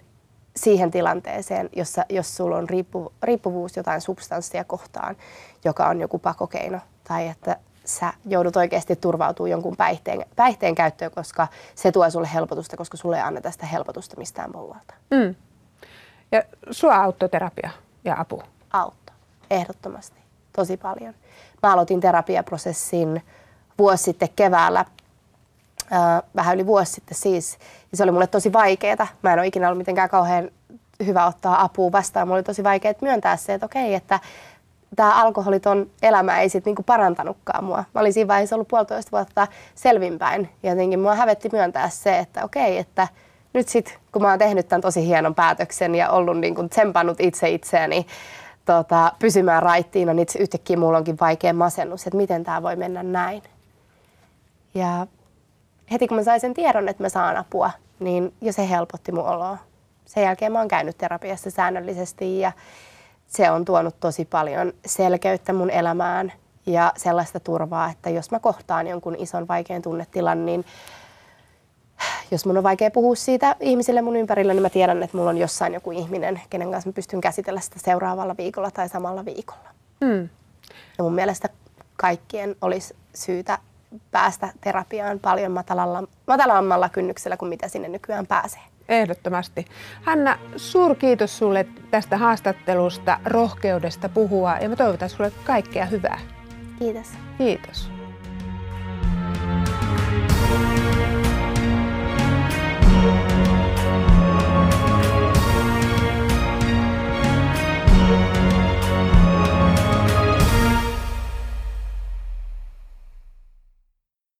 siihen 0.56 0.92
tilanteeseen, 0.92 1.70
jossa, 1.76 2.06
jos 2.10 2.38
sulla 2.38 2.58
on 2.58 2.70
riippu, 2.70 3.14
riippuvuus 3.24 3.78
jotain 3.78 4.02
substanssia 4.02 4.64
kohtaan, 4.64 5.16
joka 5.66 5.88
on 5.88 6.02
joku 6.02 6.20
pakokeino, 6.20 6.80
tai 7.08 7.28
että 7.28 7.58
sä 7.88 8.14
joudut 8.26 8.56
oikeasti 8.56 8.96
turvautumaan 8.96 9.52
jonkun 9.52 9.78
päihteen, 9.78 10.26
päihteen 10.36 10.76
käyttöön, 10.76 11.12
koska 11.12 11.48
se 11.76 11.92
tuo 11.92 12.10
sulle 12.10 12.30
helpotusta, 12.34 12.78
koska 12.78 12.98
sulle 12.98 13.16
ei 13.16 13.22
anneta 13.22 13.52
sitä 13.52 13.66
helpotusta 13.66 14.18
mistään 14.18 14.52
muualta. 14.54 14.94
Mm. 15.12 15.36
Ja 16.32 16.44
sua 16.72 16.96
auttoi 16.96 17.30
terapia 17.30 17.70
ja 18.06 18.16
apu? 18.20 18.44
Autto, 18.74 19.14
ehdottomasti. 19.52 20.22
Tosi 20.56 20.78
paljon. 20.78 21.14
Mä 21.64 21.74
aloitin 21.74 22.00
terapiaprosessin 22.00 23.24
vuosi 23.78 24.04
sitten 24.04 24.30
keväällä, 24.36 24.86
äh, 25.94 26.22
vähän 26.36 26.56
yli 26.56 26.66
vuosi 26.66 26.92
sitten 26.92 27.18
siis. 27.18 27.58
Ja 27.92 27.98
se 27.98 28.04
oli 28.04 28.12
mulle 28.12 28.28
tosi 28.28 28.54
vaikeaa. 28.54 29.08
Mä 29.22 29.34
en 29.34 29.40
ole 29.40 29.48
ikinä 29.48 29.68
ollut 29.68 29.78
mitenkään 29.78 30.10
kauhean 30.10 30.50
hyvä 31.06 31.26
ottaa 31.26 31.64
apua 31.64 31.92
vastaan. 31.92 32.28
Mulla 32.28 32.38
oli 32.38 32.44
tosi 32.44 32.64
vaikea 32.64 32.94
myöntää 33.02 33.38
se, 33.38 33.54
että 33.54 33.66
okei, 33.66 33.94
että 33.94 34.20
tämä 34.96 35.22
alkoholiton 35.22 35.90
elämä 36.02 36.40
ei 36.40 36.50
sitten 36.50 36.72
niinku 36.72 36.84
parantanutkaan 36.84 37.64
mua. 37.64 37.84
Mä 37.94 38.02
olin 38.02 38.14
siinä 38.14 38.28
vaiheessa 38.28 38.56
ollut 38.56 38.68
puolitoista 38.68 39.12
vuotta 39.12 39.48
selvinpäin. 39.76 40.50
Ja 40.64 40.70
jotenkin 40.70 41.00
mua 41.00 41.16
hävetti 41.16 41.50
myöntää 41.52 41.90
se, 41.90 42.20
että 42.20 42.44
okei, 42.44 42.78
että– 42.78 43.08
nyt 43.58 43.70
sitten, 43.70 43.94
kun 44.12 44.22
mä 44.22 44.30
oon 44.30 44.40
tehnyt 44.40 44.68
tämän 44.68 44.82
tosi 44.82 45.08
hienon 45.08 45.36
päätöksen 45.36 45.96
ja 45.96 46.10
ollut 46.10 46.38
niin 46.38 46.56
kuin 46.56 46.70
tsempannut 46.70 47.20
itse 47.20 47.50
itseäni 47.50 48.08
tota, 48.66 49.12
pysymään 49.20 49.64
raittiina, 49.64 50.14
niin 50.14 50.28
yhtäkkiä 50.40 50.78
mulla 50.78 50.98
onkin 50.98 51.18
vaikea 51.22 51.54
masennus, 51.54 52.08
että 52.08 52.18
miten 52.18 52.44
tämä 52.44 52.64
voi 52.64 52.76
mennä 52.76 53.04
näin. 53.04 53.44
Ja 54.74 55.08
heti 55.92 56.08
kun 56.08 56.18
mä 56.18 56.24
sain 56.24 56.40
sen 56.40 56.54
tiedon, 56.54 56.90
että 56.90 57.04
mä 57.04 57.10
saan 57.10 57.38
apua, 57.38 57.72
niin 58.00 58.34
jo 58.42 58.54
se 58.54 58.70
helpotti 58.70 59.12
mun 59.12 59.26
oloa. 59.26 59.58
Sen 60.06 60.24
jälkeen 60.24 60.52
mä 60.52 60.60
oon 60.60 60.68
käynyt 60.68 60.98
terapiassa 60.98 61.52
säännöllisesti 61.52 62.40
ja 62.40 62.52
se 63.28 63.52
on 63.52 63.66
tuonut 63.66 64.00
tosi 64.00 64.26
paljon 64.26 64.74
selkeyttä 64.86 65.54
mun 65.54 65.70
elämään 65.70 66.34
ja 66.66 66.94
sellaista 66.98 67.40
turvaa, 67.40 67.90
että 67.90 68.10
jos 68.10 68.32
mä 68.32 68.40
kohtaan 68.40 68.88
jonkun 68.88 69.16
ison 69.20 69.48
vaikean 69.48 69.82
tunnetilan, 69.82 70.46
niin 70.46 70.66
jos 72.32 72.46
mun 72.46 72.58
on 72.58 72.64
vaikea 72.64 72.92
puhua 72.92 73.16
siitä 73.16 73.56
ihmisille 73.60 74.02
mun 74.02 74.16
ympärillä, 74.16 74.54
niin 74.54 74.62
mä 74.62 74.70
tiedän, 74.70 75.04
että 75.04 75.18
mulla 75.18 75.30
on 75.30 75.38
jossain 75.38 75.74
joku 75.74 75.92
ihminen, 75.92 76.42
kenen 76.50 76.72
kanssa 76.72 76.90
mä 76.90 76.94
pystyn 76.94 77.22
käsitellä 77.22 77.60
sitä 77.60 77.80
seuraavalla 77.80 78.38
viikolla 78.38 78.72
tai 78.72 78.90
samalla 78.90 79.26
viikolla. 79.26 79.70
Mm. 80.02 80.30
Ja 80.98 81.04
mun 81.04 81.14
mielestä 81.14 81.50
kaikkien 81.98 82.56
olisi 82.62 82.96
syytä 83.16 83.58
päästä 84.12 84.50
terapiaan 84.62 85.20
paljon 85.20 85.52
matalalla, 85.52 86.04
matalammalla 86.28 86.90
kynnyksellä 86.90 87.38
kuin 87.38 87.50
mitä 87.50 87.68
sinne 87.68 87.88
nykyään 87.88 88.28
pääsee. 88.28 88.62
Ehdottomasti. 88.90 89.66
Hanna, 90.02 90.38
kiitos 90.96 91.38
sulle 91.38 91.68
tästä 91.92 92.18
haastattelusta, 92.18 93.20
rohkeudesta 93.26 94.10
puhua 94.10 94.58
ja 94.62 94.70
mä 94.70 94.76
toivotan 94.76 95.10
sulle 95.10 95.32
kaikkea 95.44 95.86
hyvää. 95.86 96.20
Kiitos. 96.80 97.08
Kiitos. 97.38 97.97